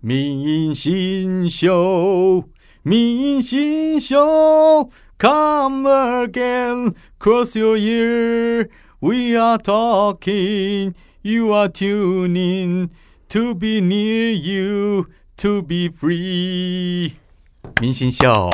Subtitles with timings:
[0.00, 2.44] 明星秀，
[2.82, 8.68] 明星秀，Come again, cross your ear.
[9.00, 12.90] We are talking, you are tuning.
[13.30, 15.06] To be near you,
[15.38, 17.14] to be free.
[17.80, 18.50] 明星秀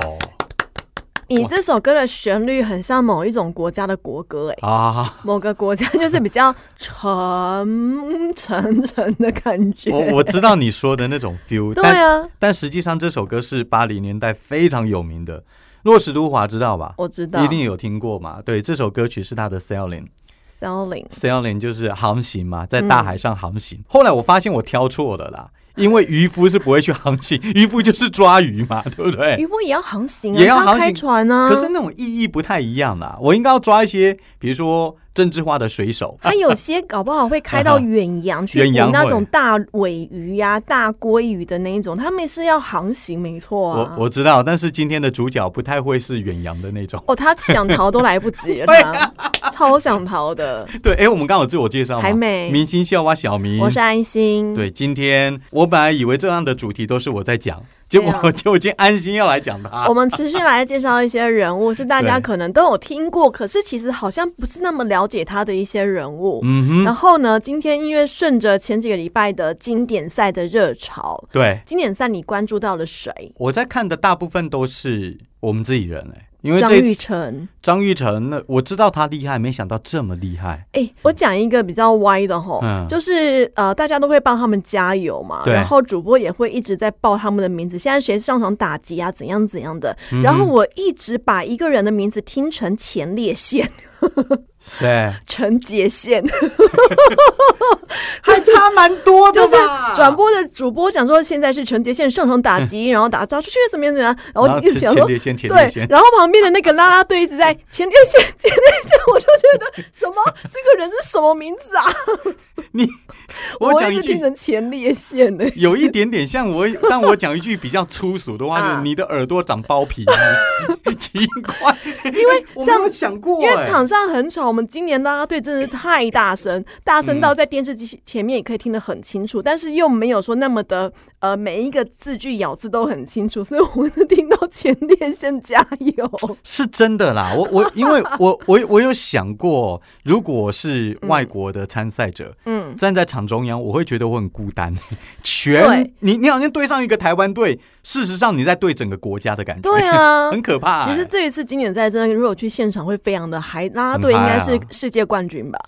[1.30, 5.14] 你这首歌的旋律很像某一种国家的国歌，哎，啊！
[5.24, 9.92] 某个国家就是比较沉沉沉的感觉。
[9.92, 15.44] 我我知道你说的那种 feel，对啊，但实际上这首歌是八零年代非常有名的，
[15.84, 16.94] 洛石都华知道吧？
[16.98, 17.44] 我知道。
[17.44, 18.42] 一定有听过嘛？
[18.42, 23.84] 对，这首歌曲是他的 Sailing，Sailing，Sailing 就是航行嘛，在大海上航行。
[23.88, 29.36] 后来我发现我挑错了啦，因为渔夫是不会去航行，渔夫就是抓鱼嘛， 对不对？
[29.38, 31.50] 渔夫也要航行啊，也要航行开船啊。
[31.50, 36.18] 可是那种意义不太一样啦，我应该要抓一些，比如说政治化的水手。
[36.22, 43.96] 他有些搞不好会开到远洋去捕那种大尾鱼呀、大鲑鱼的那一种，他们是要航行，没错啊。
[43.98, 47.04] 我我知道，但是今天的主角不太会是远洋的那种。
[47.08, 49.14] 哦，他想逃都来不及了，
[49.58, 50.68] 超想逃的。
[50.84, 52.52] 对，哎，我们刚好自我介绍吗还没。
[52.52, 59.94] 明星笑蛙小明，我是安心，对，今天我本来以为这样的主题都是我在讲，结果 就已经安心要来讲他 我。
[59.96, 66.40] 们持续来介绍一些人物，是大家可能都有听过，可是其实好像不是那么了解他的一些人物。
[66.44, 73.12] 嗯哼，然后呢，今天因为顺着前几个礼拜的经典赛的热潮，对，经典赛你关注到了谁？
[73.38, 77.48] 我在看的大部分都是我们自己人哎、因为张玉成。
[77.62, 80.66] 张玉成，那我知道他厉害，没想到这么厉害。
[80.72, 93.70] 哎、我讲一个比较歪的吼，嗯就是呃，大家都会帮他们加油嘛，然后主播也会一直在报他们的名字，现在谁上场打击啊，怎样怎样的，嗯然后我一直把一个人的名字听成前列腺、
[94.60, 95.14] 谁？
[95.28, 96.24] 陈杰宪，
[98.22, 99.56] 还差蛮多就是
[99.94, 105.08] 转播的主播讲说现在是陈杰宪上场打击，然后打抓出去怎么样怎么样，然后一直前想说。
[105.08, 110.16] 列腺，前列对腺，，然后旁边的那个啦啦队一直在前列腺，前列腺，我就觉得什么
[110.52, 111.86] 这个人是什么名字啊？
[112.72, 112.88] 你
[113.60, 115.46] 我讲一句，成前列腺呢。
[115.56, 120.06] 有一点点像我，但我讲一句比较粗俗的话，就你的耳朵长包皮，
[121.00, 136.17] 奇怪，因为我没像有想过、哎因为场上很吵，我们今年啦啦队真的是太大声，大声到在电视机前面也可以听得很清楚，但是又没有说那么的呃每一个字句咬字都很清楚，所以我是听到前列腺加油。
[136.44, 144.74] 是真的啦，我我 因为我我我有想过，如果是外国的参赛者，嗯，站在场中央，我会觉得我很孤单。
[145.24, 150.32] 全你你好像对上一个台湾队，事实上你在对整个国家的感觉，对啊。
[150.32, 155.60] 很可怕、其实哎这一次经典赛真的，如果去现场会非常的嗨，啦啦队应该是世界冠军吧？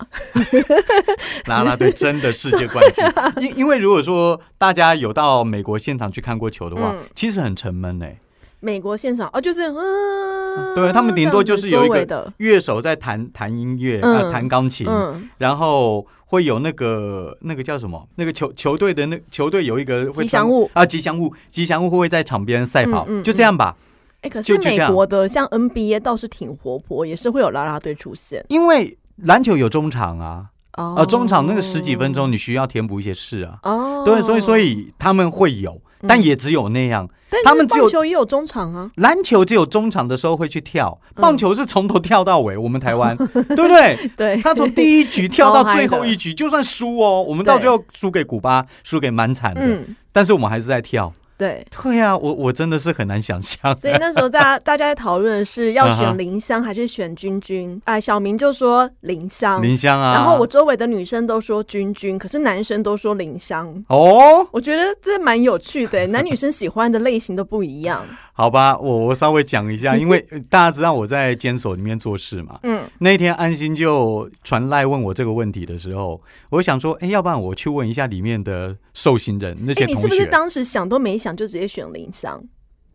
[1.46, 3.04] 啦啦队真的世界冠军，
[3.48, 6.98] 因因为如果说大家有到美国现场去看过球的话，嗯。
[7.14, 8.18] 其实很沉闷哎、
[8.60, 15.28] 美国现场哦，就是嗯，对他们顶多就是有一个乐手在弹弹音乐，嗯呃，弹钢琴，嗯。
[15.38, 18.06] 然后会有那个那个叫什么？
[18.16, 20.70] 那个球球队的那球队有一个吉祥物。
[20.74, 23.76] 啊，吉祥物，吉祥物会在场边赛跑，就这样吧。
[24.22, 24.90] 哎、可就这样。
[24.90, 28.44] 美国的像 NBA 倒是挺活泼，也是会有啦啦队出现。
[28.48, 30.44] 因为篮球有中场啊，
[30.76, 30.94] 哦。
[30.98, 37.08] 呃，中场那个十几分钟你需要填补一些事啊，哦，对，所以所以他们会有，但也只有那样。
[37.32, 42.56] 但他们只有棒球也有中场啊，篮球只有中场的时候会去跳，嗯棒球是从头跳到尾。
[42.56, 44.10] 我们台湾， 对不对？
[44.16, 51.12] 对，他从第一局跳到最后一局， 就算输哦，我们到最后输给古巴，输给蛮惨的，嗯，但是我们还是在跳。
[51.40, 51.66] 对。
[51.82, 53.74] 对呀、我我真的是很难想象。
[53.74, 57.80] 所以那时候大家 大家在讨论的是要选林香还是选君君？
[57.86, 63.66] 哎，小明就说林香，林香啊，然后我周围的女生都说君君，可是男生都说林香。
[63.88, 68.04] 哦，我觉得这蛮有趣的，男女生喜欢的类型都不一样。
[68.40, 72.58] 好吧，我我稍微讲一下， 因为呃大家知道我在监所里面做事嘛。
[72.62, 76.18] 嗯，那一天安心就传赖问我这个问题的时候，
[76.48, 80.26] 我想说，哎，要不然我去问一下里面的受刑人那些同是不是学。
[80.30, 82.42] 当时想都没想就直接选林香？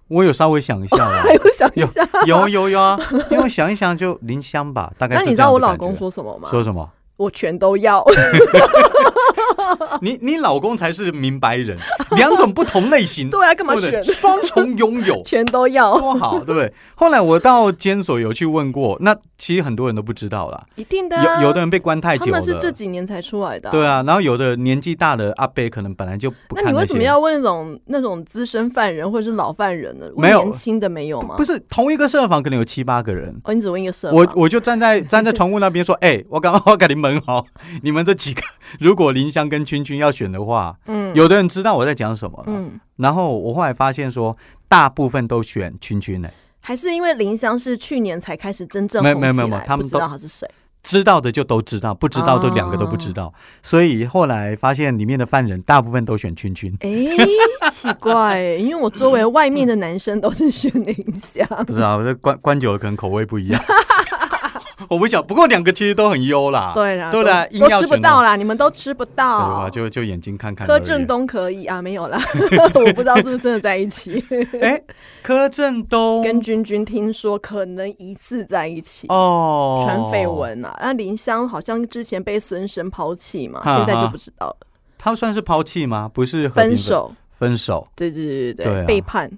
[0.08, 2.10] 我有稍微想一下啦 还，有想一有下。
[2.25, 3.00] 有有有啊，
[3.30, 6.50] 因为想一想就林香吧，大概是那你知道我老公说什么吗？
[6.50, 6.90] 说什么？
[7.18, 8.04] 我全都要。
[10.02, 11.78] 你你老公才是明白人，
[12.16, 13.75] 两种不同类型， 对啊，干嘛？
[13.75, 14.04] 选？
[14.04, 16.74] 双重拥有 全都要，多好，对不对？
[16.96, 21.42] 后来我到监所有去问过，那其实很多人都不知道啦，一定的、啊。
[21.42, 23.86] 有有的人被关太久了，他们是这几年才出来的、对。
[23.86, 30.06] 啊，然后有的年纪大的阿伯可能本来就不那你为什么要问那种那种资深犯人或者是老犯人呢？
[30.18, 31.36] 没有年轻的没有吗？
[31.38, 33.36] 不是同一个社房可能有七八个人。
[33.44, 37.46] 哦，你只问一个社我我就站在站在床屋那边说，哎、我刚 我给你们好，
[37.84, 38.42] 你们这几个
[38.80, 42.46] 如果林林香跟君君要选的话，嗯有的人知道我在讲什么了。
[42.48, 44.38] 嗯，然后我后来发现说，
[44.68, 46.30] 大部分都选君君呢、
[46.62, 50.48] 还是因为林香是去年才开始真正没有没有没有没有起来不知他们都道他是谁。
[50.84, 53.34] 知道的就都知道，不知道都两个都不知道。
[53.64, 56.78] 所以后来发现里面的犯人大部分都选君君。
[56.82, 56.92] 哎，
[57.72, 61.44] 奇怪欸，因为我周围外面的男生都是选林香。
[61.66, 63.60] 不知道，这关关久了可能口味不一样。
[64.89, 66.72] 我不晓，不过两个其实都很优啦。
[66.74, 69.63] 对啦，对啦硬都都吃不到啦，你们都吃不对吧？
[69.66, 69.69] 到。
[69.69, 70.68] 就就眼睛看看。
[70.68, 72.19] 柯震东可以啊，没有啦，
[72.75, 74.24] 我不知道是不是真的在一起。
[74.62, 74.81] 哎，
[75.24, 80.77] 柯震东跟君君听说可能疑似在一起，哦传绯，闻啊。
[80.81, 84.57] 那林湘好像之前被孙生抛弃嘛，哈现在就不知道了。
[84.98, 86.10] 他算是抛弃吗？
[86.13, 87.88] 不是分手，分手。
[87.95, 89.31] 对对对对啊背叛。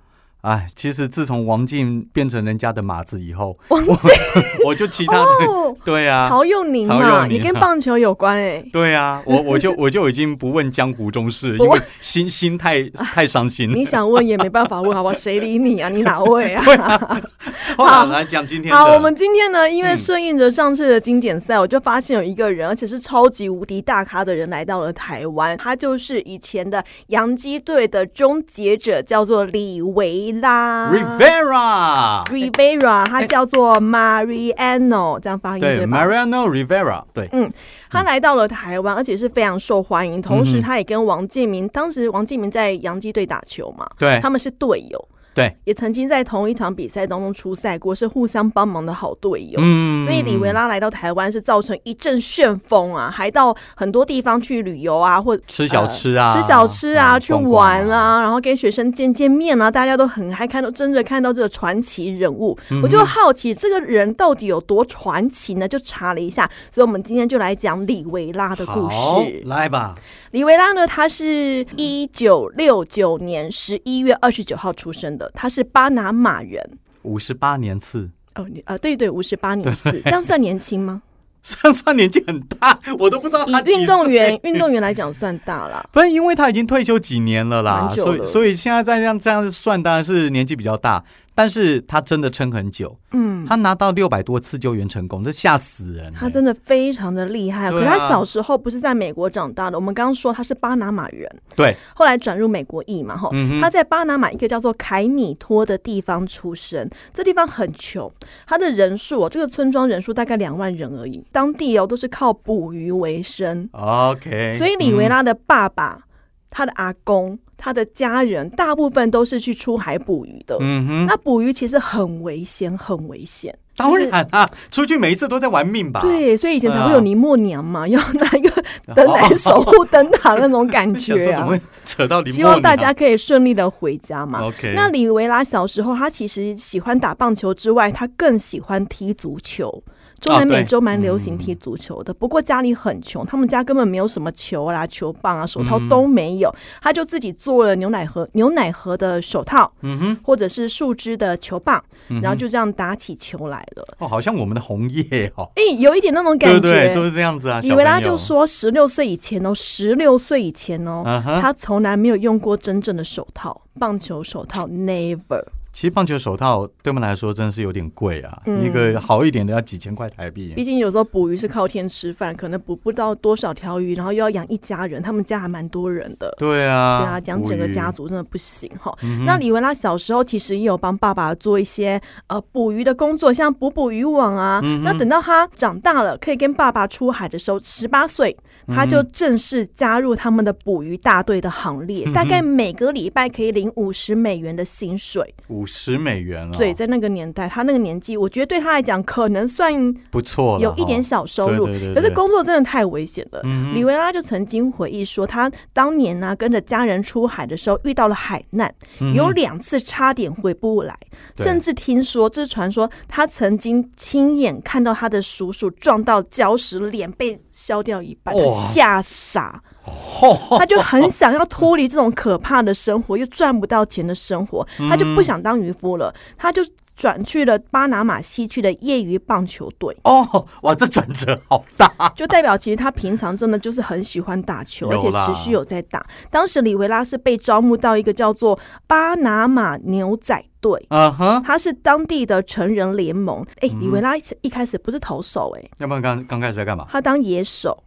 [0.47, 3.97] 哎，其实自从王静变成人家的马子以后，王我
[4.67, 8.63] 我就其他的，哦，对啊，曹佑宁嘛，也跟棒球有关哎。
[8.71, 13.75] 对啊，我我就我就已经不问江湖中事，因为心心太太伤心了。
[13.75, 15.13] 你想问也没办法问，好不好？
[15.13, 15.89] 谁理你啊？
[15.89, 16.63] 你哪位啊？
[17.77, 18.73] 好，来讲今天。
[18.73, 30.91] 好，我们今天呢，因为嗯顺应着上次的经典赛，我就发现有一个人，而且是超级无敌大咖的人来到了台湾，他就是以前的洋基队的终结者，叫做李维拉。
[30.91, 37.51] Rivera，Rivera，他叫做 Mariano，这样发音？，Mariano Rivera，对，嗯
[37.89, 40.21] 他来到了台湾，而且是非常受欢迎。
[40.21, 45.07] 同时，他也跟王建民，当时王建民在洋基队打球嘛，对他们是队友，
[45.37, 49.59] 对，也曾经在同一场比赛当中出赛过，是互相帮忙的好队友。
[49.61, 50.03] 嗯。
[50.03, 65.67] 所以李维拉来到台湾是造成一阵旋风啊，还到很多地方去旅游啊，或吃小吃啊，吃小吃啊，去玩啊，然后跟学生见见面啊，大家都很嗨，看到真的看到这个传奇人物，嗯我就好奇这个人到底有多传奇呢？
[65.67, 68.95] 就查了一下，所以我们今天就来讲李维拉的故事。
[69.43, 69.93] 来吧，
[70.31, 76.62] 李维拉呢，他是一九六九年十一月二十九号出生的，他是巴拿马人。
[77.03, 81.01] 五十八年次，哦，你啊，对对，五十八年次，这样算年轻吗？
[81.44, 85.89] 算算年纪很大， 我都不知道运动员 运动员来讲算大了。
[85.94, 91.01] 不是因为他已经退休几年了啦，了所以所以现在再这样这样子算，当然是年纪比较大，
[91.37, 97.69] 但是他真的撑很久，嗯，他拿到六百多次救援成功，这吓死人、他真的非常的厉害。
[97.69, 108.11] 可他小时候不是在美国长大的，我们刚刚说他是巴拿马人，对，后来转入美国裔嘛，哈、嗯他在巴拿马一个叫做凯米托的地方出生，这地方很穷，
[108.47, 116.01] 他的人数哦，这个村庄人数大概两万人而已，当地哦都是靠捕鱼为生，OK，所以李维拉的爸爸、
[116.49, 120.56] 他的阿公、他的家人，大部分都是去出海捕鱼的。
[120.62, 123.57] 嗯哼，那捕鱼其实很危险，很危险。
[123.75, 126.01] 当然啊，出去每一次都在玩命吧？
[126.01, 128.63] 对，所以以前才会有尼莫娘嘛，要拿一个
[128.95, 131.36] 灯来守护灯塔那种感觉啊。
[131.38, 134.42] 怎么会扯到林希望大家可以顺利的回家嘛。
[134.42, 139.83] OK，那李维拉小时候，他其实喜欢打棒球之外，他更喜欢踢足球。
[140.19, 153.95] 中南美洲蛮流行踢足球的，不过家里很穷，他们家根本没有什么球啦、球棒啊、手套嗯都没有，他就自己做了牛奶盒、牛奶盒的手套，嗯哼，或者是树枝的球棒，嗯然后就这样打起球来了。
[153.99, 156.93] 哦，好像我们的红叶哦，哎、有一点那种感觉。
[156.93, 157.59] 都是这样子啊。
[157.61, 161.03] 李维拉小朋友就，说，十六岁以前哦，十六岁以前哦，
[161.41, 165.44] 他从来没有用过真正的手套，棒球手套，never。
[165.77, 170.51] 其实棒球手套对我们来说真的是有点贵啊，嗯一个好一点的要几千块台币。
[170.55, 176.33] 毕竟有时候捕鱼是靠天吃饭，可能捕不到多少条鱼，然后又要养一家人，他们家还蛮多人的。
[176.39, 177.91] 对啊，对啊，养整个家。
[177.91, 178.91] 族真的不行哈。
[179.03, 184.59] 嗯那李维拉小时候其实也有帮爸爸做一些呃捕鱼的工作，像捕捕渔网啊。
[184.63, 188.35] 嗯那等到他长大了，可以跟爸爸出海的时候，十八岁
[188.68, 195.33] 他就正式加入他们的捕鱼大队的行列，嗯大概每个礼拜可以领五十美元的薪水。
[195.47, 203.42] 五十美元了，对，，在那个年代，他那个年纪，我觉得对他来讲可能算不错，有一点小收入，对对对对可是工作真的太危险了。
[203.44, 210.97] 嗯李维拉就曾经回忆说，他当年呢、跟着家人出海的时候遇到了海难，嗯有两次差点回不来，
[211.36, 218.36] 甚至听说这是传说，他曾经亲眼看到他的叔叔撞到礁石，脸被削掉一半，
[218.71, 219.61] 吓傻，
[220.57, 226.61] 他就很想要脱离这种可怕的生活，又赚不到钱的生活，他就不想当渔夫了，他就
[226.95, 229.95] 转去了巴拿马西区的业余棒球队。
[230.04, 236.04] 哦，哇，这转折好大， 就代表其实他平常真的就是很喜欢打球，而且持续有在打。
[236.31, 240.87] 当时李维拉是被招募到一个叫做巴拿马牛仔队。
[240.90, 246.87] 嗯哼，他是当地的成人联盟，哎、李维拉一一开始不是投手、哎，要不然刚刚开始在干嘛？
[246.90, 247.83] 他当野手，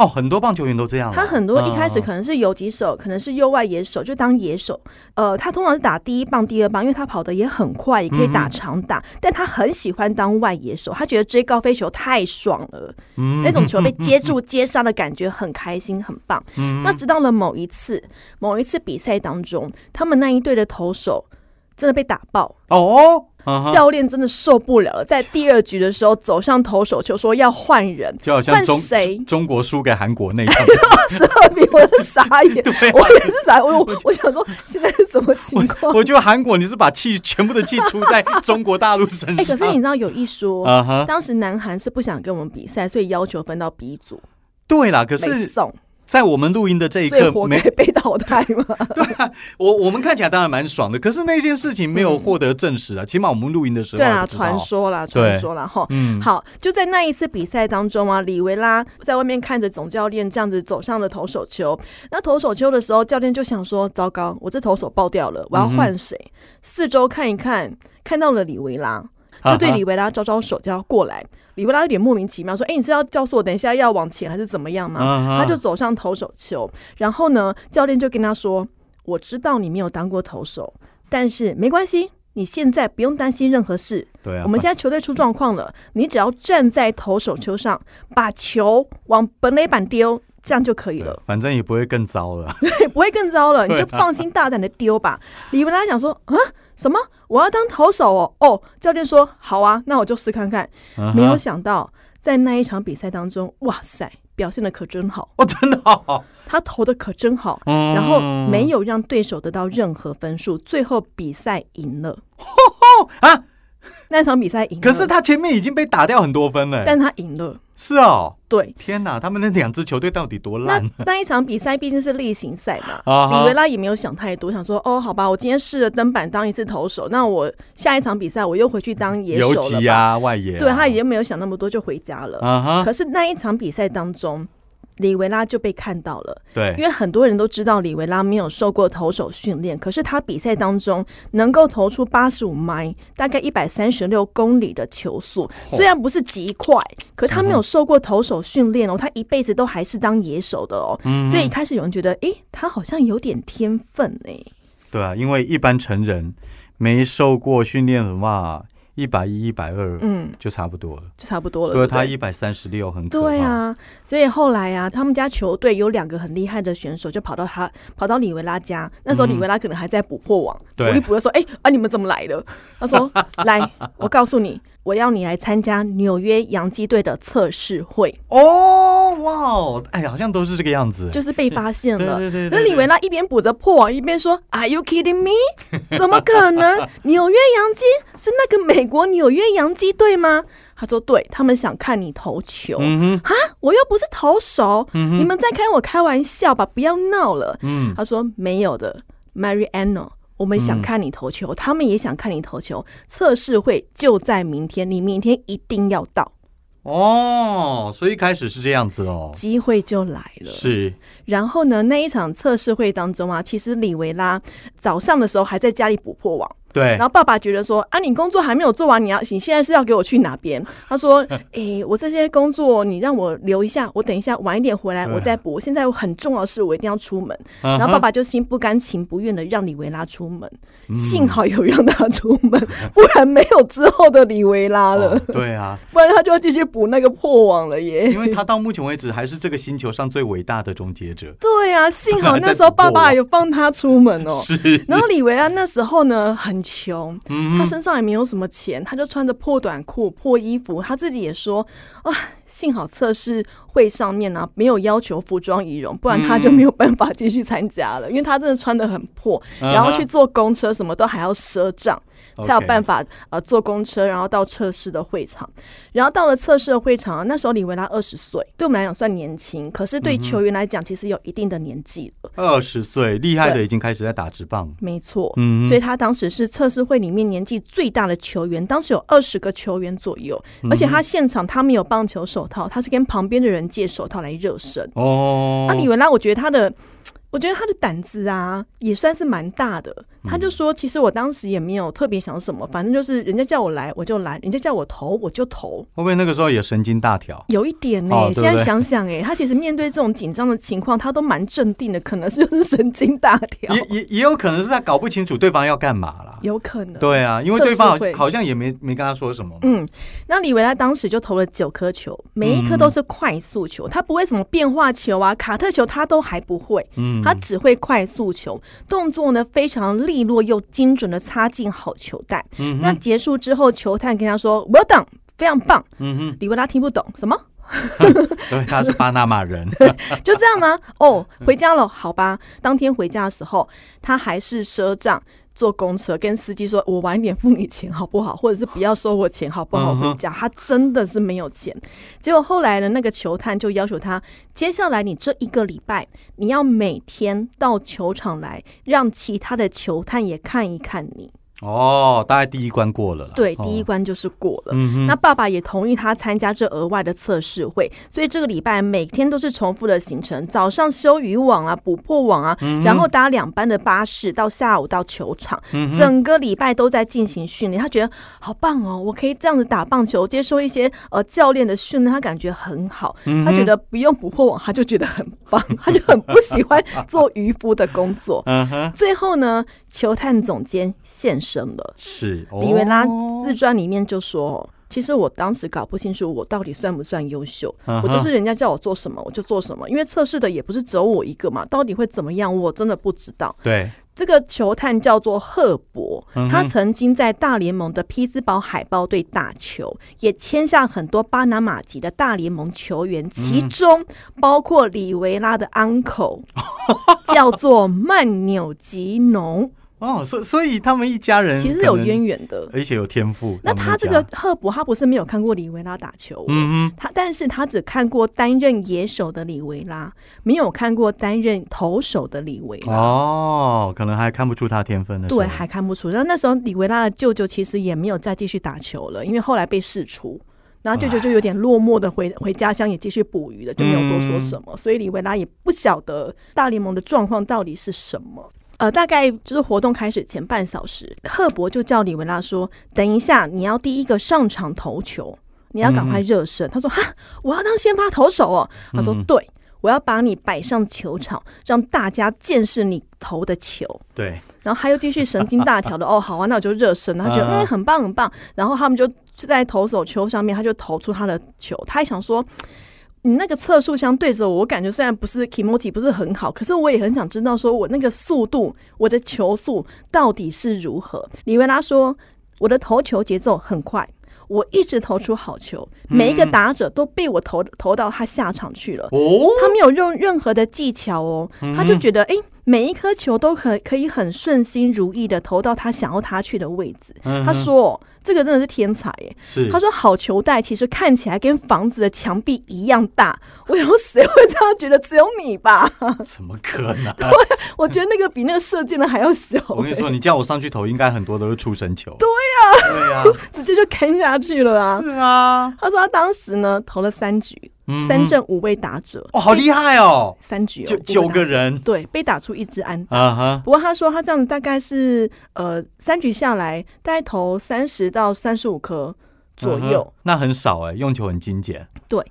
[0.00, 1.14] 哦，很多棒球员都这样啊。
[1.14, 4.80] 他很多一开始嗯可能是游击手，可能是右外野手，就当野手。
[5.14, 9.04] 呃，他通常是打第一棒、第二棒，因为他跑得也很快，也可以打长打。
[9.20, 16.42] 但他很喜欢当外野手，他觉得追高飞球太爽了，嗯那种球被 接住、接杀的感觉很开心、很棒。
[16.56, 18.02] 嗯那直到了某一次，
[18.38, 21.26] 某一次比赛当中，他们那一队的投手
[21.80, 23.24] 真的被打爆，哦，
[23.72, 29.16] 教练真的受不了了，在第二局的时候走向投手球说要换人，换就好像中谁？
[29.20, 30.66] 中国输给韩国那一场，
[31.08, 35.90] 十二比，我是傻眼， 我也是傻眼，我我我想说现在是什么情况？
[35.96, 39.56] 我觉得韩国你是把气全部的气出在中国大陆身哎、上。
[39.56, 40.66] 可是你知道有一说，
[41.08, 44.20] 当时南韩是不想跟我们比赛，所以要求分到 B 组，
[44.68, 45.72] 对啦，可没是，送，
[46.10, 48.64] 在我们录音的这一刻，没被淘汰吗？
[48.96, 49.30] 对啊。
[49.58, 53.04] 我我们看起来当然蛮爽的，可是那件事情没有获得证实啊。
[53.06, 55.86] 起码我们录音的时候对啦，还不知道传，说啦，传说啦，哈。
[55.90, 61.78] 嗯，好，就在那一次比赛当中啊，李维拉在外面看着总教练这样子走上了投手球。
[62.10, 66.18] 那投手球的时候，教练就想说：糟糕，我这投手爆掉了，我要换谁？
[66.60, 69.00] 四周看一看，看到了李维拉，
[69.44, 71.24] 就对啊哈里维拉招招手，就要过来。
[71.56, 75.00] 里维拉有点莫名其妙，说：“哎、你是要告诉我等一下要往前还是怎么样吗？”
[75.38, 78.66] 他就走上投手球，然后呢，教练就跟他说
[79.04, 80.72] ：“我知道你没有当过投手，
[81.08, 84.06] 但是没关系，你现在不用担心任何事。
[84.22, 87.80] 对啊，我们现在球队出状况了， 你只要站在投手球上，
[88.14, 92.54] 把球往本垒板丢，这样就可以了，反正也不会更糟了。
[92.60, 95.18] 对， 不会更糟了，你就放心大胆的丢吧。
[95.50, 96.36] 李文拉想说啊，
[96.80, 96.98] 什么？
[97.28, 98.34] 我要当投手哦？
[98.38, 100.66] 哦，教练说好啊，那我就试看看。
[101.14, 108.18] 没有想到，在那一场比赛当中，哇塞，表现的可真好，哦，真的好，他投的可真好，嗯然后
[108.48, 112.18] 没有让对手得到任何分数，最后比赛赢了。
[112.38, 112.46] 吼
[113.02, 113.44] 吼啊。
[114.08, 116.82] 那场比赛赢了，可是他前面已经被打掉很多分了。
[116.84, 118.74] 但他赢了，是哦，对。
[118.78, 120.84] 天哪，他们那两支球队到底多烂？
[120.98, 130.58] 那那一场比赛毕竟是例行赛嘛，里维拉也没有想太多，想说哦，好吧，我今天试了登板当一次投手，那我下一场比赛我又回去当野手游了啊，外野啊。
[130.58, 132.38] 对他已经没有想那么多，就回家了。
[132.40, 134.46] 啊哈，可是那一场比赛当中，
[135.00, 136.74] 里维拉就被看到了，对。
[136.78, 146.76] 因，为很多人都知道里维拉没有受过投手训练，可是他比赛当中能够投出八十五迈，大概一百三十六公里的球速，虽然不是极快，
[147.14, 154.44] 可是他没有受过投手训练哦，他一辈子都还是当野手的哦，所以一开始有人觉得，诶，他好像有点天分诶。
[154.90, 156.34] 对啊，因为一般成人
[156.76, 161.02] 没受过训练的话，一百一、一百二，嗯，就差不多了。
[161.16, 161.72] 就差不多了。
[161.72, 163.28] 不过对他一百三十六很可怕。
[163.28, 168.90] 对，啊，所以后来啊，他们家球队有两个很厉害的选手，就跑到他跑到里维拉家。
[169.04, 172.44] 那时候里维拉可能还在捕破网，对我一捕就说：“哎、啊，你们怎么来的？”
[172.78, 173.10] 他说
[173.44, 173.60] ：“来，
[173.96, 178.14] 我告诉你，我要你来参加纽约洋基队的测试会。
[178.28, 182.16] 哦，哇哦，哎，好像都是这个样子。”就是被发现了。
[182.16, 185.30] 对对对对那李维拉一边补着破网，一边说：“Are you kidding me？
[185.96, 186.88] 怎么可能？
[187.02, 187.84] 纽约洋基
[188.16, 190.44] 是那个美国纽约洋基队吗？”
[190.74, 192.78] 他说：“对，他们想看你投球。
[192.80, 196.64] 嗯哼，我又不是投手，你们在开我开玩笑吧？
[196.64, 197.58] 不要闹了。
[197.60, 199.00] 嗯，他说没有的
[199.36, 200.08] ，Mariano，
[200.40, 202.82] 我们想看你投球，他们也想看你投球。
[203.06, 206.32] 测试会就在明天，你明天一定要到，
[206.82, 209.30] 哦，所以一开始是这样子哦。
[209.34, 210.50] 机会就来了。
[210.50, 210.94] 是，
[211.26, 214.40] 然后呢，那一场测试会当中啊，其实里维拉
[214.78, 220.64] 早上的时候还在家里补破网，对然，后爸爸觉得说啊，你工作还没有做完，你要你现在是要给我去哪边？
[220.88, 225.58] 他说， 诶，我这些工作你让我留一下，我等一下晚一点回来我再补。
[225.60, 227.38] 现在有很重要的事，我一定要出门。
[227.60, 230.50] 然然后爸爸就心不甘情不愿的让李维拉出门，
[230.88, 232.60] 嗯 幸好有让他出门，
[232.94, 238.10] 不然没有之后的李维拉了，哦对啊， 不然他就要继续补那个破网了耶。
[238.12, 241.34] 因为他到目前为止还是这个星球上最伟大的终结者。
[241.40, 244.40] 对啊，幸好那时候爸爸有放他出门哦。
[244.42, 250.82] 是，然后李维拉那时候呢很穷，嗯他身上也没有什么钱，他就穿着破短裤、破衣服。
[250.82, 251.66] 他自己也说
[252.02, 252.12] 啊，
[252.46, 262.00] 幸好测试会上面呢、没有要求服装仪容，不然他就没有办法继续参加了，因为他真的穿的很破，嗯然后去坐公车什么都还要赊账。
[262.46, 265.48] 才有办法呃坐公车，然后到测试的会场，
[265.92, 272.30] 然后到了测试的会场啊，那时候李维拉二十岁，对我们来讲算年轻，可是嗯对球员来讲其实有一定的年纪了。
[272.36, 274.72] 二十岁，厉害的已经开始在打直棒。
[274.80, 284.88] 没错，嗯所以他当时是测试会里面年纪最大的球员，当时有二十个球员左右，嗯而且他现场他没有棒球手套，他是跟旁边的人借手套来热身。
[284.94, 286.72] 哦，那李维拉，我觉得他的
[287.30, 290.04] 我觉得他的胆子啊，也算是蛮大的。
[290.24, 295.80] 他就说，其实我当时也没有特别想什么，反正就是人家叫我来我就来，人家叫我投我就投。
[295.94, 297.44] 会不会那个时候也神经大条？
[297.48, 306.38] 有一点呢、现在想想，哎，他其实面对这种紧张的情况，他都蛮镇定的，可能是就是神经大条，也也也有可能是他搞不清楚对方要干嘛啦。
[306.42, 306.94] 有可能。
[306.94, 309.56] 对啊，因为对方好像也没没跟他说什么。
[309.62, 309.86] 嗯，
[310.26, 322.44] 那李维拉当时就投了九颗球，每一颗都是快速球，他不会什么变化球啊、卡特球，他都还不会，嗯他只会快速球，动作呢非常利落又精准的插进好球袋。
[322.58, 325.06] 嗯那结束之后，球探跟他说：“：“Well done，，
[325.38, 327.36] 非常棒。”嗯哼，李维拉听不懂什么，
[328.50, 329.68] 对，他是巴拿马人。
[330.24, 330.76] 就这样吗？
[330.98, 332.36] 哦，回家了，好吧。
[332.60, 333.68] 当天回家的时候，
[334.02, 335.22] 他还是赊账。
[335.54, 338.34] 坐公车跟司机说：“我晚一点付你钱好不好？
[338.34, 341.76] 或者是不要收我钱好不好？”回家，他真的是没有钱。
[342.20, 344.22] 结果后来呢，那个球探就要求他，
[344.54, 351.30] 接下来你这一个礼拜，你要每天到球场来，让其他的球探也看一看你。
[351.60, 353.30] 哦，大概第一关过了。
[353.34, 354.74] 对，哦第一关就是过了。
[355.06, 367.82] 那爸爸也同意他参加这额外的测试会，所以这个礼拜每天都是重复的行程：早上修渔网啊、捕破网啊，嗯然后搭两班的巴士到下午到球场，嗯整个礼拜都在进行训练。
[367.82, 373.14] 他觉得好棒哦，我可以这样子打棒球，接受一些呃教练的训练，他感觉很好。
[373.24, 378.42] 嗯他觉得不用捕破网，他就觉得很棒， 他就很不喜欢做渔夫的工作。
[378.46, 381.94] 嗯哼，最后呢，球探总监现身了。
[381.96, 384.68] 是李维拉哦自传里面就说。
[384.88, 393.54] 其实我当时搞不清楚我到底算不算优秀，我就是人家叫我做什么我就做什么，因为测试的也不是只有我一个嘛，到底会怎么样我真的不知道。
[393.62, 404.04] 对，这个球探叫做赫伯，他曾经在大联盟的匹兹堡海豹队打球，也签下很多巴拿马籍的大联盟球员，嗯其中
[404.40, 406.42] 包括里维拉的 uncle，
[407.32, 412.68] 叫做曼纽吉农，哦，所所以他们一家人其实有渊源的。
[412.72, 413.58] 而且有天赋。
[413.62, 422.94] 那他这个赫伯，他不是没有看过里维拉打球，嗯嗯他但是他只看过担任野手的里维拉，没有看过担任投手的里维，拉。
[422.94, 425.28] 哦，可能还看不出他天分的。
[425.28, 426.08] 对，还看不出。
[426.08, 430.40] 然后那时候里维拉的舅舅其实也没有再继续打球了，因为后来被释出。
[430.82, 434.74] 然后舅舅就有点落寞的回回家乡，也继续捕鱼了，就没有多说什么。
[434.78, 438.50] 所以李维拉也不晓得大联盟的状况到底是什么。
[438.80, 445.38] 呃，大概就是活动开始前半小时，赫伯就叫里维拉说：“等一下，你要第一个上场投球，
[445.72, 446.66] 你要赶快热身。
[446.70, 447.02] 他说：“哈，
[447.42, 449.46] 我要当先发投手哦。”他说：“对，
[449.82, 457.18] 我要把你摆上球场，让大家见识你投的球。”对，然后他又继续神经大条的哦，好啊，那我就热身。
[457.18, 461.76] 他觉得嗯嗯很棒很棒，然后他们就在投手球上面，他就投出他的球。
[461.86, 462.42] 他还想说，
[463.22, 471.28] 你那个测速枪对着我，我感觉虽然不是 k i m o j i 不是很好，可是我也很想知道，说我那个速度，我的球速到底是如何。
[471.44, 472.16] 李维拉说，
[472.58, 474.08] 我的投球节奏很快。
[474.48, 479.04] 我一直投出好球，每一个打者都被我投投到他下场去了。
[479.12, 487.14] 哦，他没有用任何的技巧哦，他就觉得哎、诶每一颗球都可可以很顺心如意的投到他想要他去的位置。
[487.24, 489.34] 嗯他说这个真的是天才耶。
[489.40, 493.38] 是他说好球带其实看起来跟房子的墙壁一样大。
[493.66, 494.98] 我想说谁会这样觉得？
[494.98, 495.90] 只有你吧？
[496.24, 497.14] 怎么可能？
[497.78, 499.58] 我觉得那个比那个射箭的还要小。
[499.68, 502.14] 我跟你说，你叫我上去投，应该很多都是出神球。
[502.18, 505.00] 对呀，对呀， 直接就坑下去了啊！
[505.00, 507.56] 是啊，他说他当时呢投了三局，
[507.90, 513.18] 嗯三正五位打者，哦，好厉害哦，三局哦九九个人，对，被打出一支安打。
[513.18, 519.14] 啊哈，不过他说他这样大概是呃三局下来，大概投三十到三十五颗
[519.56, 520.12] 左右。
[520.22, 521.86] 那很少哎，用球很精简。
[522.08, 522.24] 对，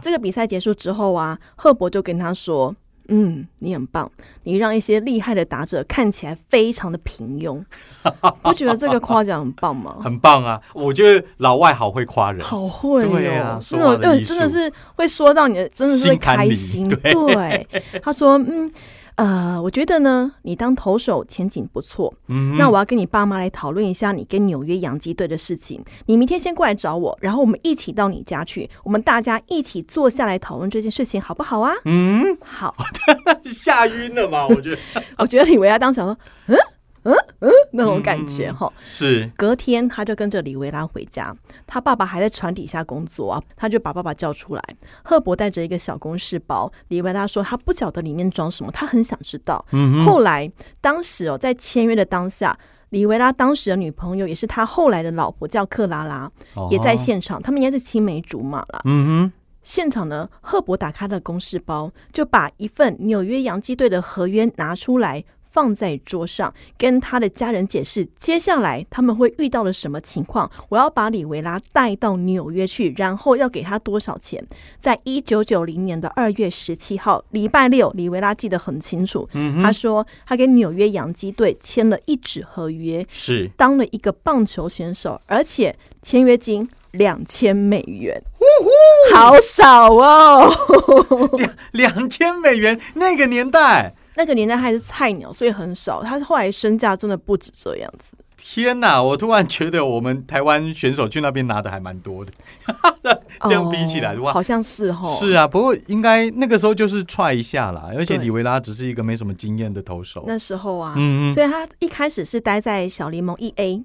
[0.00, 2.74] 这个比赛结束之后啊，赫伯就跟他说
[3.08, 4.10] ：“嗯，你很棒，
[4.44, 7.62] 你让一些厉害的打者看起来非常的平庸。
[8.42, 9.96] ”不觉得这个夸奖很棒吗？
[10.02, 10.60] 很棒啊！
[10.74, 16.88] 我觉得老外好会夸人，好会对哦啊，说那的真的是会说到你的，真的是会开心。
[16.88, 17.66] 对对，
[18.02, 18.70] 他说：“嗯，
[19.16, 22.12] 呃，我觉得呢，你当投手前景不错。
[22.28, 25.84] 嗯那我要跟你爸妈来讨论一下你跟纽约洋基队的事情。
[26.06, 31.72] 你明天先过来找我，然后我们一起到你家去，我们大家一起坐下来讨论这件事情，好不好啊？
[31.84, 32.74] 嗯，好，
[33.52, 34.46] 吓晕了吧？
[34.48, 34.78] 我觉得
[35.18, 36.56] 我觉得李维亚当时想说，嗯
[37.04, 38.72] 嗯嗯，那种感觉哈。
[38.84, 41.36] 是隔天他就跟着李维拉回家，
[41.66, 44.62] 他爸爸还在船底下工作啊，他就把爸爸叫出来。
[45.02, 49.64] 赫伯带着一个小公事包，李维拉说他不晓得里面装什么，他很想知道。
[49.72, 52.58] 嗯后来当时哦，在签约的当下。
[52.90, 57.40] 李维拉当时的女朋友也是他后来的老婆，叫克拉拉，哦也在现场。
[57.40, 58.82] 他们应该是青梅竹马了。
[58.84, 65.24] 嗯哼现场呢，赫伯打开了公事包，就把一份纽约洋基队的合约拿出来。
[65.52, 70.50] 放在桌上，跟他的家人解释接下来他们会遇到了什么情况。
[70.70, 74.42] 我要把李维拉带到纽约去，然后要给他多少钱？
[74.80, 79.28] 在一九九零年的二月十七号，礼拜六，李维拉记得很清楚。
[79.62, 88.22] 他说他跟纽约洋基队签了一纸合约，是当了一个棒球选手，而且签约金两千美元，
[89.12, 90.50] 好少哦，
[91.36, 93.94] 两两千美元那个年代。
[94.14, 96.02] 那个年代还是菜鸟，所以很少。
[96.02, 98.16] 他后来身价真的不止这样子。
[98.36, 99.00] 天哪！
[99.00, 102.32] 我突然觉得我们台湾选手去那边拿的还蛮多的。
[103.44, 105.16] 这样比起来的话，好像是哦。
[105.18, 107.88] 是啊，不过应该那个时候就是踹一下啦。
[107.96, 110.24] 而且李维拉只是一个没什么经验的投手。
[110.26, 113.84] 那时候啊，嗯嗯，所以他一开始是待在小联盟一 A。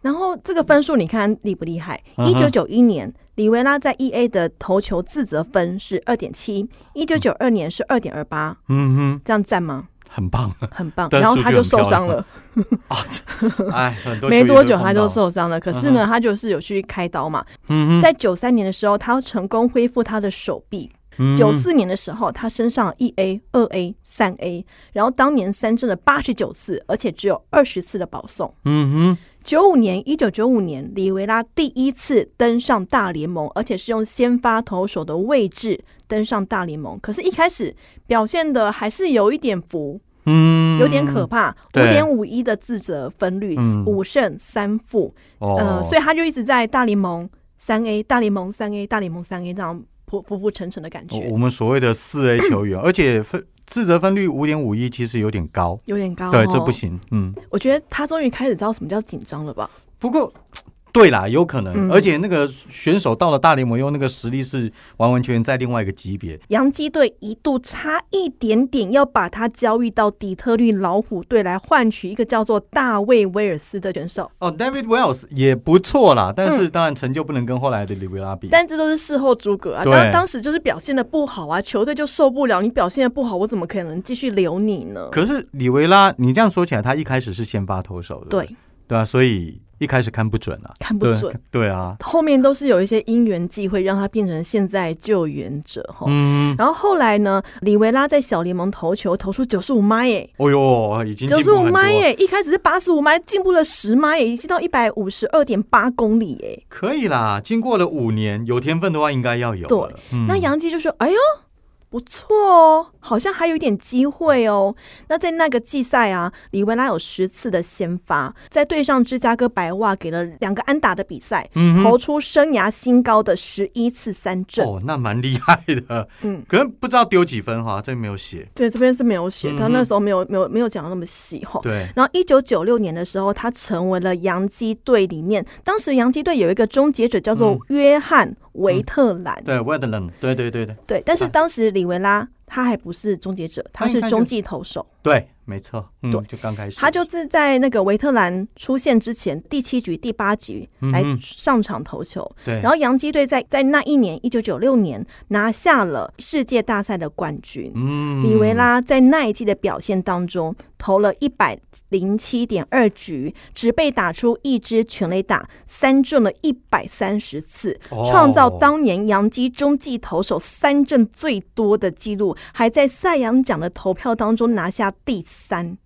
[0.00, 2.02] 然后这个分数你看厉不厉害？
[2.24, 3.12] 一九九一年。
[3.36, 9.88] 里维拉在 E A 的投球自责分是二点七，一九九二年是二点二八，嗯哼，这样赞吗？
[10.08, 11.08] 很棒，很棒。
[11.12, 12.24] 然后他就受伤了，
[12.88, 12.96] 啊，
[13.72, 13.96] 哎，
[14.30, 15.60] 没多久他就受伤了。
[15.60, 17.44] 可是呢，他就是有去开刀嘛。
[17.68, 20.90] 嗯在九三年的时候，他成功恢复他的手臂。
[21.36, 28.54] 九四年的时候，他身上一 A、二 A、三 A，然后当年三振了八十九次，而且只有二十次的保送。
[28.64, 29.18] 嗯哼。
[29.46, 36.98] 九五年，一九九五年，里维拉第一次登上大联盟，而且是用先发投手的位置登上大联盟。
[37.00, 37.72] 可是，一开始
[38.08, 43.56] 表现的还是有一点浮，嗯，有点可怕，五点五一的自责分率，
[43.86, 51.28] 五胜三负，呃，所以他就一直在大联盟三 A、大联盟三 A、大联盟三 A 这样浮浮浮沉沉的感觉。
[51.30, 53.46] 我们所谓的四 A 球员，而且分。
[53.66, 56.98] 自责分率五点五一，其实有点高，有点高，对，这不行。
[57.10, 59.70] 嗯，我觉得他终于开始知道什么叫紧张了吧？
[59.98, 60.32] 不过。
[60.96, 66.40] 对啦，有可能，而且那个选手到了大联盟，用那个实力是完完全全在另外一个级别。
[66.48, 74.30] 洋基队一度差一点点要把他交易到底特律老虎队来换取一个叫做大卫威尔斯的选手。
[74.38, 78.48] 哦，David Wells 也不错啦，但是当然成就不能跟后来的里维拉比。
[78.50, 85.08] 但这都是事后诸葛啊，当当时就是表现的不好啊，球队就受不了你表现的不好，我怎么可能继续留你呢？
[85.12, 88.48] 可是里维拉，你这样说起来，他一开始是先发投手的，对
[88.88, 89.60] 对啊，所以。
[89.78, 96.06] 一开始看不准啊，看不准，对啊，后面都是有一些因缘际会让他变成现在救援者哈。
[96.08, 109.66] 嗯，然后后来呢，里维拉在小联盟投球投出九十五迈耶，哦呦，已经九十五迈耶，一开始是八十五迈，进步了十迈耶，已经到一百五十二点八公里耶，可以啦，经过了五年，有天分的话应该要有。
[109.66, 109.78] 对，
[110.26, 111.16] 那杨基就说：“哎呦。”
[111.88, 114.74] 不错哦，好像还有一点机会哦。
[115.08, 121.48] 那在那个季赛啊，李维拉有十次的先发，在对上芝加哥白袜给了两个安打的比赛，
[121.82, 124.66] 投出生涯新高的十一次三振。
[124.66, 126.08] 哦，那蛮厉害的。
[126.22, 128.46] 嗯，可能不知道丢几分哈，这没有写。
[128.54, 131.60] 对，这边是没有写，他那时候没有没有没有讲的那么细哈。
[131.62, 131.88] 对。
[131.94, 138.36] 然后一九九六年的时候，他成为了洋基队里面，当时洋基队有一个终结者叫做约翰。
[138.56, 141.02] 维特兰，对维特兰，对对对对，对。
[141.04, 144.86] 但是当时里维拉他还不是终结者，他是中继投手。
[145.02, 152.28] 对，没错，嗯，就刚开始，他就是在那个维特兰出现之前，第七局、第八局来上场投球。
[152.44, 157.70] 对，然后洋基队在在那一年，一九九六年拿下了世界大赛的冠军。
[157.76, 161.56] 嗯，里维拉在那一季的表现当中，投了一百
[161.90, 174.92] 零七点二局，只被打出一支全垒打，三振了一百三十次，创造当年洋基中继投手三振最多的纪录，还在赛扬奖的投票当中拿下。
[175.04, 175.76] 第三，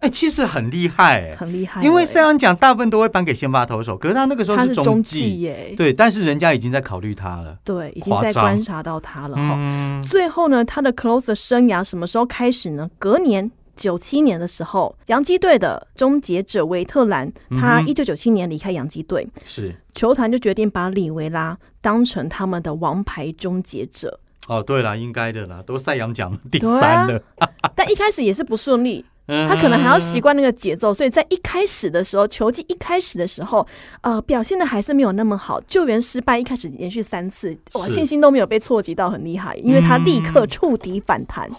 [0.00, 1.82] 哎，其实很厉害，很厉害。
[1.84, 5.92] 因为赛扬奖大部分都会颁给先发投手，可是他那个时候是中继耶，对。
[5.92, 10.00] 但是人家已经在考虑他了，对，已经在观察到他了哈。
[10.02, 12.88] 最后呢，他的 closer 生涯什么时候开始呢？
[12.98, 24.20] 隔年九七年的时候，洋基队的终结者维特兰，他一九九七年离开洋基队，是球团就决定把里维拉当成他们的王牌终结者。
[24.48, 27.22] 哦，对了，应该的啦，都赛扬奖第三了，
[27.76, 29.04] 但一开始也是不顺利。
[29.28, 33.66] 他可能还要习惯那个节奏，所以在一开始的时候，球季一开始的时候，
[34.00, 35.60] 呃，表现的还是没有那么好。
[35.66, 39.54] 救援失败，一开始连续三次，哇，信心都没有被挫及到，很厉害。
[39.56, 41.50] 因为他立刻触底反弹，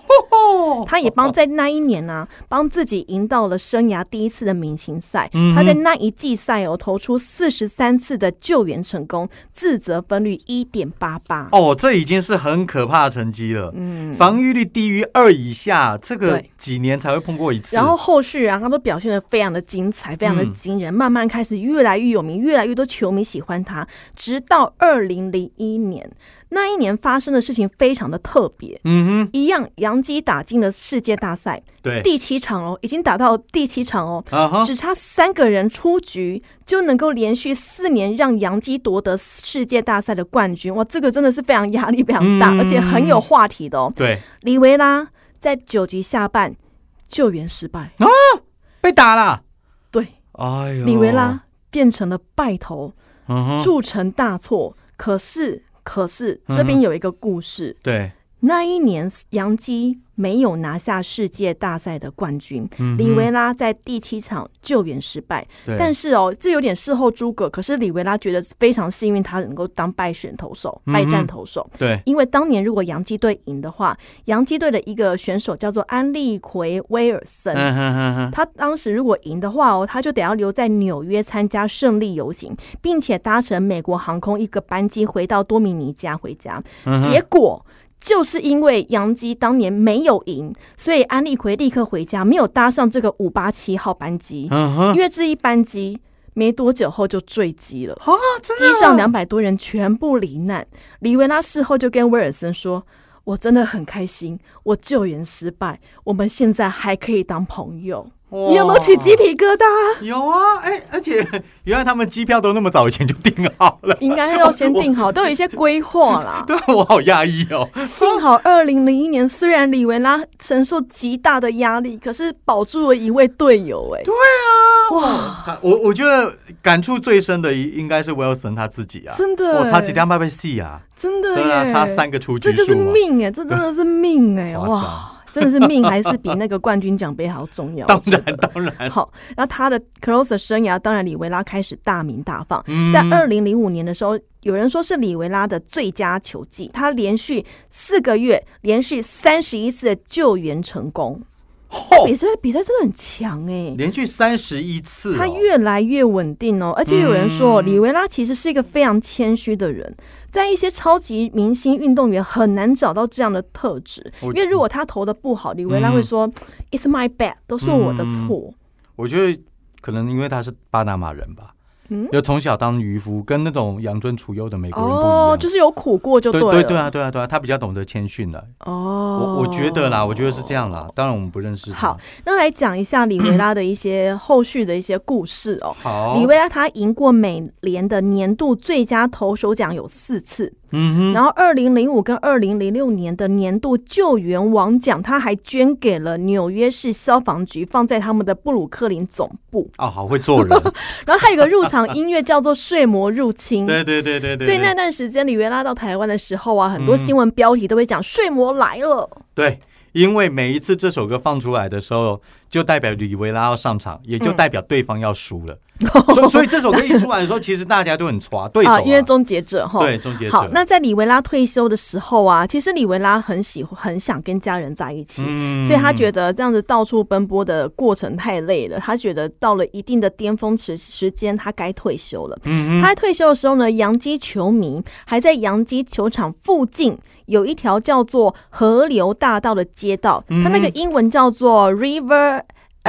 [0.87, 5.29] 他也 帮在那一年呢，帮自己赢到了生涯第一次的明星赛。
[5.55, 11.49] 他在那一季赛哦，投出四十三次的救援成功，自责分率一点八八。
[11.51, 13.71] 哦，这已经是很可怕的成绩了。
[13.75, 17.58] 嗯，防御率低于二以下，这个几年才会碰过一。
[17.59, 17.75] 一次。
[17.75, 26.09] 然后后续啊，他都表现的非常的精彩，非常的惊人，慢慢开始越来越有名，越来越多球迷喜欢他，直到二零零一年。
[26.51, 43.93] 那一年发生的事情非常的特别，嗯哼，一样，杨基打进了世界大赛对，第七场哦，已经打到第七场哦，只差三个人出局就能够连续四年让杨基夺得世界大赛的冠军，哇，这个真的是非常压力非常大，嗯而且很有话题的哦。
[43.95, 46.55] 对，里维拉在九局下半
[47.09, 47.91] 救援失败。
[47.97, 48.07] 啊，
[48.79, 49.43] 被打了。
[49.91, 52.93] 对，哎呦，里维拉变成了败头，
[53.61, 54.77] 铸成大错。
[54.95, 65.47] 可是，可是这边有一个故事，对，那一年杨基没有拿下世界大赛的冠军，嗯哼里维拉在第七场救援失败。
[65.65, 67.49] 对，但是哦，这有点事后诸葛。
[67.49, 71.69] 可是李维拉觉得非常幸运，他能够当败选投手、败战投手。
[71.77, 77.55] 对，因为当年如果洋基队赢的话，洋基队的一个选手叫做安利奎威尔森。
[77.55, 86.61] 嗯哼哼哼，他当时如果赢的话哦，他就得要留在纽约参加胜利游行，并且搭乘美国航空一个班机回到多米尼加回家。
[86.85, 87.65] 嗯结果
[87.99, 94.47] 就是因为杨基当年没有赢，所以安利奎立刻回家，没有搭上这个五八七号班机。
[94.51, 95.99] 嗯哼，因为这一班机
[96.33, 100.65] 没多久后就坠机了，啊，真的机上两百多人全部罹难。
[101.01, 102.85] 李维拉事后就跟威尔森说
[103.25, 109.15] ：“我真的很开心，我救援失败，我们现在还可以当朋友。”你有没有起鸡？
[109.15, 110.03] 皮疙瘩？
[110.03, 111.25] 有啊，哎，而且
[111.65, 116.43] 原来他们机票都那么早以前就订好了，应该要先订好， 都有一些规划啦。
[116.47, 117.67] 对我好压抑哦。
[117.83, 137.85] 幸好二零零一年，虽然里维拉承受极大的压力，可是保住了一位队友、哎，对啊，哇，我我觉得感触最深的应应该是 Wilson 他自己啊，真的、我哎差几天被被戏啊，真的对啊，差三个出局这就是命哎、这真的是命哎、哇，真的是命，还是比那个冠军奖杯还要重要。
[137.87, 142.63] 当然当然，好，那他的 closer 生涯，当然里维拉开始大名大放。
[142.67, 142.91] 嗯。
[142.91, 151.21] 在二零零五年的时候，有人说是里维拉的最佳球技，他连续四个月连续三十一次的救援成功，
[152.05, 155.13] 比赛比赛真的很强哎、连续三十一次。
[155.13, 157.65] 哦，他越来越稳定哦，而且有人说，嗯。
[157.65, 159.95] 里维拉其实是一个非常谦虚的人，
[160.29, 166.27] 在一些超级明星运动员很难找到这样的特质，因为如果他投的不好，李维拉会说、
[166.71, 168.53] “It's my bad”，都是我的错。
[168.95, 169.41] 我觉得
[169.81, 171.53] 可能因为他是巴拿马人吧，
[171.89, 176.39] 嗯就从小当渔夫，跟那种养尊处优的美国人不一哦样，，就是有苦过就了。
[176.39, 178.43] 对对对啊对啊对啊，他比较懂得谦逊了。
[178.65, 180.87] 哦我我觉得啦，我觉得是这样啦。
[180.95, 181.77] 当然我们不认识他。
[181.77, 185.75] 好，那来讲一下里维拉的一些后续的一些故事哦。
[185.81, 199.69] 好，里维拉他赢过美联的年度最佳投手奖有四次，嗯哼，然后二零零五跟二零零六年的年度救援王奖，他还捐给了纽约市消防局，放在他们的布鲁克林总部。
[199.77, 200.49] 哦，好会做人，
[201.05, 203.63] 然后还有一个入场音乐叫做《睡魔入侵》。
[203.67, 209.59] 对对对对对，所以那段时间，里维拉到台湾的时候啊，很多嗯新闻标题都会讲“睡魔来了对，
[209.93, 215.57] 因为每一次这首歌放出来的时候，就代表李维拉要上场，也就代表对方要输了。
[216.13, 219.79] 所以所以这首歌一出来的时候，其实大家都很抓对”手、啊，因为终结者哈。
[219.79, 220.31] 对终结者。
[220.31, 225.23] 好，那在李维拉退休的时候啊，其实李维拉很喜欢，很想跟家人在一起。
[225.25, 232.37] 嗯所以他觉得这样子到处奔波的过程太累了，他觉得到了一定的巅峰时时间，他该退休了。
[232.43, 242.41] 嗯他在退休的时候呢，洋基球迷还在洋基球场附近有一条叫做河流大道的街道，嗯它那个英文叫做 River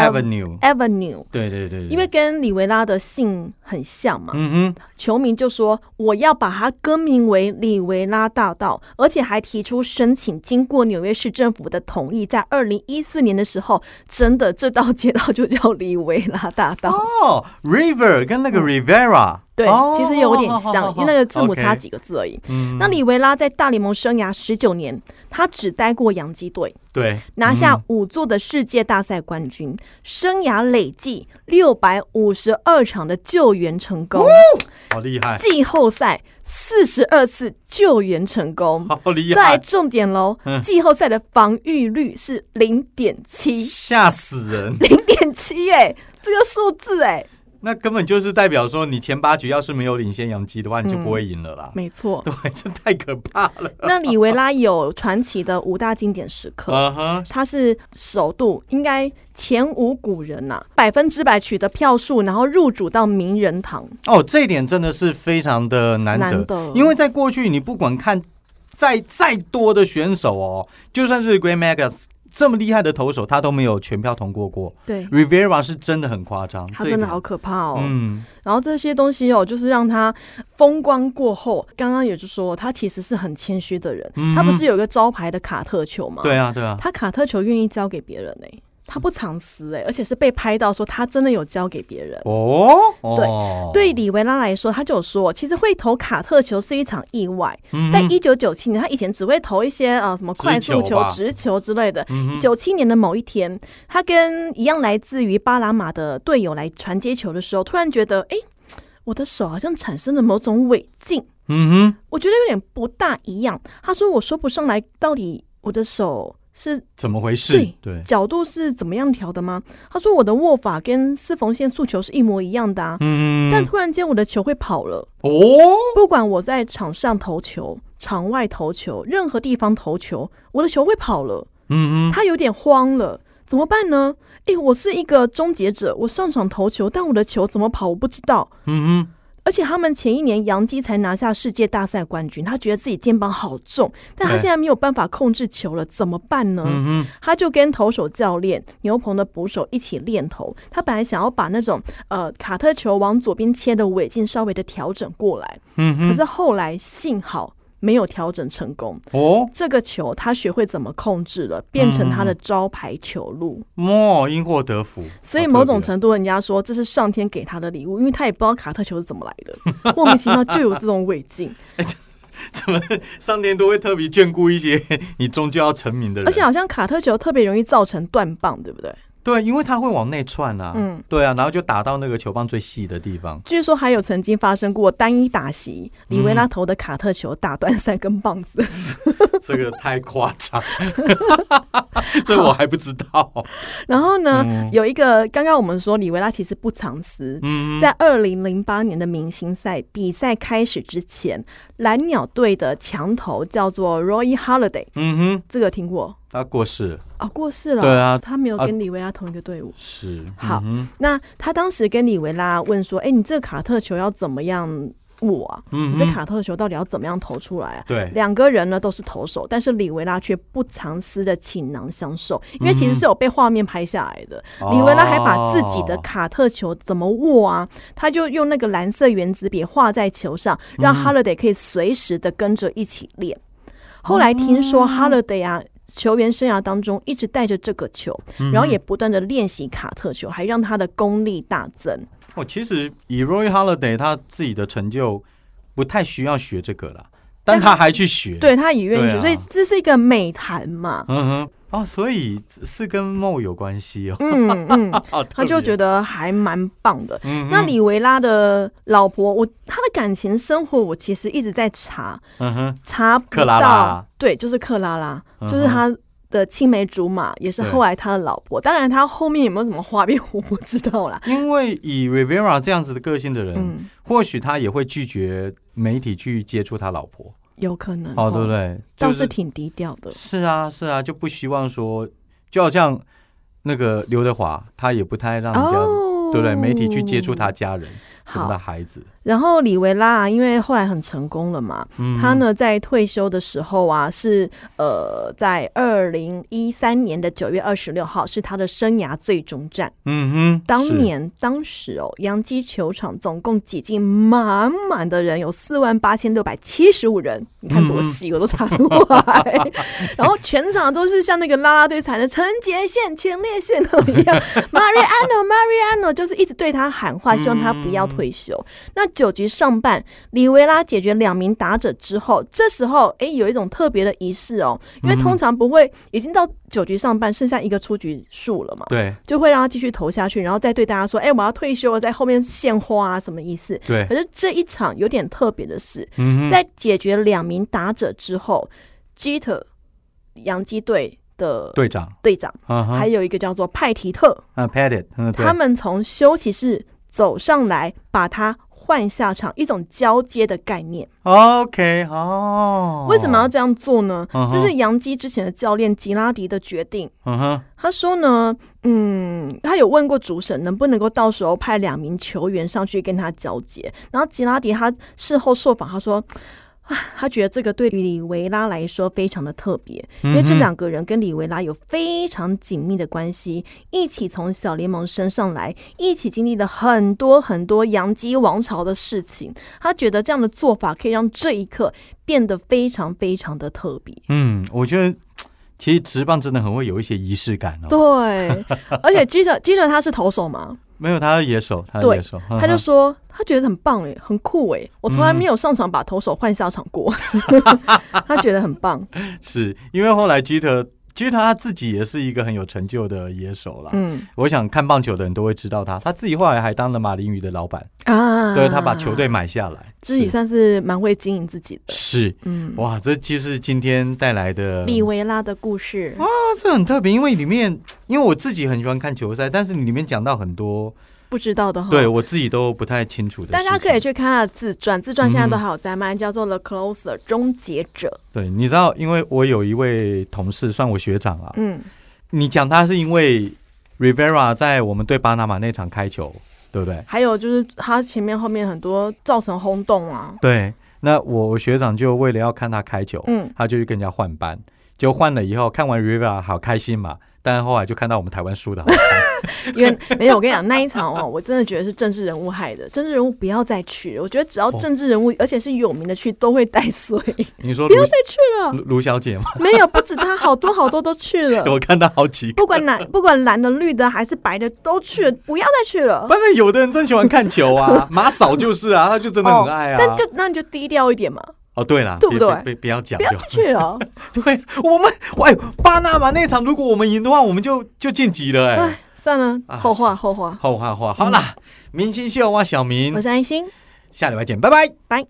[0.08, 1.88] Avenue，Avenue，对对对，对。
[1.88, 16.90] 因为跟里维拉的姓很像嘛，嗯哼，球迷就说我要把它更名为里维拉大道，而且还提出申请，经过纽约市政府的同意，在二零一四年的时候，真的这道街道就叫里维拉大道。
[16.90, 22.38] 哦，River 跟那个 Rivera，嗯对，哦其实有点像，因为那个字母差几个字而已。
[22.48, 22.78] 嗯。
[22.78, 27.20] 那里维拉在大联盟生涯十九年，他只待过洋基队，对。
[27.34, 27.82] 拿下嗯。
[27.88, 34.26] 五座的世界大赛冠军，生涯累计六百五十二场的救援成功，
[34.92, 38.88] 好厉害，季后赛四十二次救援成功。
[38.88, 44.76] 好厉再来，重点喽嗯，季后赛的防御率是零点七，吓死人！
[44.78, 47.26] 零点七哎，这个数字哎，
[47.62, 51.70] 那根本就是代表说，你前八局要是没有领先杨基的话，你就不会赢了啦。
[51.74, 52.22] 没错。
[52.26, 53.70] 对，这太可怕了。
[53.82, 56.72] 那里维拉有传奇的五大经典时刻，
[57.28, 63.86] 他是首度应该前无古人呐、百分之百取得票数，然后入主到名人堂。
[64.06, 68.22] 哦，这一点真的是非常的难得，难得因为在过去，你不管看
[68.74, 74.72] 再再多的选手哦，就算是 Great Magas 这么厉害的投手，他都没有全票通过过。
[74.86, 77.78] 对，Rivera 是真的很夸张，他真的好可怕哦。
[77.80, 80.14] 嗯，然后这些东西哦，就是让他
[80.56, 84.10] 风光过后，刚刚也就说他其实是很谦虚的人。
[84.14, 86.22] 嗯他不是有一个招牌的卡特球吗？
[86.22, 88.46] 对啊，对啊，他卡特球愿意交给别人呢、
[88.92, 92.20] 他不藏私哎、而且是被拍到说他真的有交给别人。
[92.24, 92.76] 哦，
[93.16, 97.56] 对，对李维拉来说，他就有说，其实会投卡特球是一场意外。
[97.70, 102.04] 嗯，在一九九七年，他以前只会投一些呃什么快速球、直球球之类的。
[102.40, 108.36] 九七年的某一天，他跟一样来自于巴拿马的队友来传接球的时候，突然觉得，哎、
[109.04, 113.60] 我的手好像产生了某种违禁，嗯哼，我觉得有点不大一样。
[113.84, 117.94] 他说，我说不上来，到底我的手是怎么回事对？
[117.94, 119.62] 对，角度是怎么样调的吗？
[119.90, 125.06] 他说我的握法跟四缝线速球是一模一样的啊，嗯，但突然间我的球会跑了。
[125.22, 125.30] 哦，
[125.94, 131.46] 不管我在场上投球、场外投球、任何地方投球，我的球会跑了。
[131.68, 134.14] 嗯嗯，他有点慌了，怎么办呢？
[134.46, 138.50] 诶，我是一个终结者，我上场投球，但我的球怎么跑我不知道。
[138.66, 139.12] 嗯哼，
[139.44, 146.64] 而且他们前一年杨基才拿下世界大赛冠军，他觉得自己肩膀好重，但他对现在没有办法控制球了，怎么办呢？
[146.66, 150.54] 嗯哼，他就跟投手教练牛棚的捕手一起练投。
[150.70, 159.00] 他本来想要把那种呃卡特球往左边切的尾劲稍微的调整过来，嗯哼，可是后来幸好没有调整成功。
[159.12, 163.62] 哦，这个球他学会怎么控制了，变成他的招牌球路。
[163.74, 171.54] 莫因祸得福，所以某种程度，人家说这是上天给他的礼物，因为他也不知道卡特球是怎么来的， 莫名其妙就有这种违禁，
[172.52, 172.80] 怎么
[173.18, 174.82] 上天都会特别眷顾一些
[175.18, 178.94] 你终究要成名的人，而且好像卡特球特别容易造成断棒，对不对？
[179.22, 188.64] 对，因为它会往内窜啊，嗯，对啊，然后就打到那个球棒最细的地方，据说还有曾经发生过单一打席，里维拉投的卡特球打断三根棒子。
[189.42, 190.62] 这个太夸张，
[192.24, 193.32] 这我还不知道，
[193.86, 194.68] 然后呢，嗯。
[194.70, 201.44] 有一个刚刚我们说里维拉其实不藏私，嗯，在二零零八年的明星赛比赛开始之前，
[201.78, 207.82] 蓝鸟队的墙头叫做 Roy Holiday，嗯哼，这个有听过他过世了，啊、过世了。
[207.82, 209.74] 对啊他没有啊跟里维拉同一个队伍。
[209.76, 214.90] 是，好嗯那他当时跟里维拉问说：“哎、你这个卡特球要怎么样
[215.22, 215.62] 握啊？
[215.72, 224.40] 嗯你这卡特球到底要怎么样投出来啊？”对，两个人呢都是投手，但是里维拉却不藏私的倾囊相授，因为其实是有被画面拍下来的。
[224.60, 233.36] 哦里维拉还把自己的卡特球怎么握啊，他就用那个蓝色原子笔画在球上，让 Holiday 可以随时的跟着一起练。
[234.02, 235.60] 后来听说 Holiday 啊。
[235.94, 238.18] 球员生涯当中一直带着这个球，
[238.52, 241.98] 然后也不断的练习卡特球，还让他的功力大增。
[242.34, 245.22] 哦，其实以 Roy Holiday 他自己的成就
[245.74, 247.06] 不太需要学这个了，
[247.42, 251.04] 但他还去学，，对他也愿意学，啊所以这是一个美谈嘛。
[251.08, 257.20] 嗯哼，哦，所以是跟梦有关系哦，嗯嗯， 哦他就觉得，还蛮棒的。
[257.24, 264.06] 嗯那里维拉的老婆，我他的感情生活，我其实一直在查，嗯哼，查不克拉到拉。
[264.18, 265.94] 对，就是克拉拉，嗯就是他
[266.30, 268.60] 的青梅竹马，也是后来他的老婆。
[268.60, 271.20] 当然，他后面有没有什么花边，我不知道啦。
[271.26, 278.48] 因为以 Rivera 这样子的个性的人，嗯，或许他也会拒绝媒体去接触他老婆，有可能哦，对不？
[278.48, 278.80] 对？
[278.96, 280.10] 倒是挺低调的。
[280.10, 282.08] 是啊，是啊，就不希望说，
[282.50, 283.00] 就好像
[283.62, 286.54] 那个刘德华，他也不太让人家，哦，对不对？
[286.54, 287.88] 媒体去接触他家人，
[288.26, 299.92] 什么的孩子，然后李维拉啊，因为后来很成功了嘛，嗯他呢在退休的时候啊，是呃在二零一三年的九月二十六号是他的生涯最终战。
[300.06, 309.70] 嗯哼，当年当时哦，洋基球场总共挤进满满的人，有四万八千六百七十五人，你看多细，我都查出来。
[310.16, 314.34] 然后全场都是像那个啦啦队踩的陈杰宪、前列腺那一样，
[314.72, 318.58] Mariano，Mariano，就是一直对他喊话，希望他不要退休。
[318.94, 329.14] 那九局上半，里维拉解决两名打者之后，这时候哎有一种特别的仪式哦，因为通常不会已经到九局上半，剩下一个出局数了嘛，对。
[329.26, 334.04] 就会让他继续投下去，然后再对大家说：“哎、我要退休了，在后面献花啊，什么意思？”对。
[334.06, 336.08] 可，是这一场有点特别的是，
[336.50, 338.68] 在解决两名打者之后
[339.16, 339.62] ，Jeter
[340.34, 345.44] 洋基队的队长，队长，还有一个叫做派提特，啊 Pettit，嗯，对。
[345.44, 348.56] 他们从休息室走上来，把他
[348.90, 351.08] 换下场，一种交接的概念。
[351.22, 354.26] OK 哦，为什么要这样做呢？
[354.50, 357.08] 这是杨基之前的教练吉拉迪的决定。
[357.76, 358.52] 他说呢，
[358.82, 366.20] 嗯，他有问过主审能不能够到时候派两名球员上去跟他交接，然后吉拉迪他事后受访，他说。
[367.16, 379.54] 他觉得这个对李维拉来说非常的特别，因为这两个人跟李维拉有非常紧密的关系，一起从小联盟升上来，一起经历了很多很多洋基王朝的事情。
[379.80, 381.92] 他觉得这样的做法可以让这一刻
[382.24, 384.14] 变得非常非常的特别。
[384.28, 385.16] 嗯，我觉得
[385.78, 387.88] 其实直棒真的很会有一些仪式感哦。
[387.88, 388.64] 对，
[389.02, 390.76] 而且基特基特他是投手吗？
[391.00, 397.12] 没有，他是野手，他是对野手，他就说他觉得很棒哎，很酷哎，我从来没有上场把投手换下场过，
[398.28, 399.04] 他觉得很棒。
[399.40, 403.90] 是因为后来基特基特他自己也是一个很有成就的野手啦。
[403.92, 404.26] 嗯。
[404.36, 411.82] 我想看棒球的人都会知道他，他自己后来还当了马林鱼的老板，啊，对他把球队买下来，自己算是蛮会经营自己的。
[411.88, 412.34] 是。
[412.42, 416.24] 嗯，哇，这就是今天带来的利维拉的故事，啊，
[416.62, 420.94] 这很特别，因为里面因为我自己很喜欢看球赛，但是里面讲到很多
[421.30, 421.88] 不知道的哈。
[421.88, 428.20] 对我自己都不太清楚的，大家可以去看他的自传，自传现在都嗯还有在卖，叫做《The Closer》终结者。
[428.32, 431.80] 对，你知道，因为我有一位同事，算我学长啊，嗯，
[432.30, 433.50] 你讲他是因为
[433.98, 436.34] Rivera 在我们对巴拿马那场开球，
[436.72, 437.02] 对不对？
[437.06, 440.34] 还有就是他前面后面很多造成轰动啊。
[440.42, 444.58] 对，那我我学长就为了要看他开球，嗯，他就去跟人家换班，
[444.98, 452.88] 就换了以后，看完 Rivera 好开心嘛，但是后来就看到我们台湾输的好惨，因为没有，我跟你讲，那一场哦，我真的觉得是政治人物害的。
[452.90, 457.18] 政治人物不要再去了，我觉得只要政治人物，而且是有名的去，都会带衰。
[457.58, 459.44] 你说不要再去了，卢卢小姐吗？
[459.58, 461.64] 没有，不止她，好多好多都去了。
[461.72, 466.26] 我看到好几个，不管蓝，不管蓝的、绿的还是白的，都去了，不要再去了。
[466.28, 469.96] 反正有的人真喜欢看球啊，马嫂就是啊，他就真的很爱啊。
[469.98, 471.42] 但就那你就低调一点嘛，
[471.74, 473.98] 哦，对了，对不对别不要讲不要再去了。
[474.34, 480.58] 对我们，喂，巴拿马那场如果我们赢的话，我们就就晋级了哎、哎，算了，啊后话后话。
[480.60, 481.54] 后话话，好啦，
[481.92, 483.64] 明星秀啊，小明我，是安心，
[484.10, 484.88] 下礼拜见，拜拜。
[485.06, 485.24] 拜。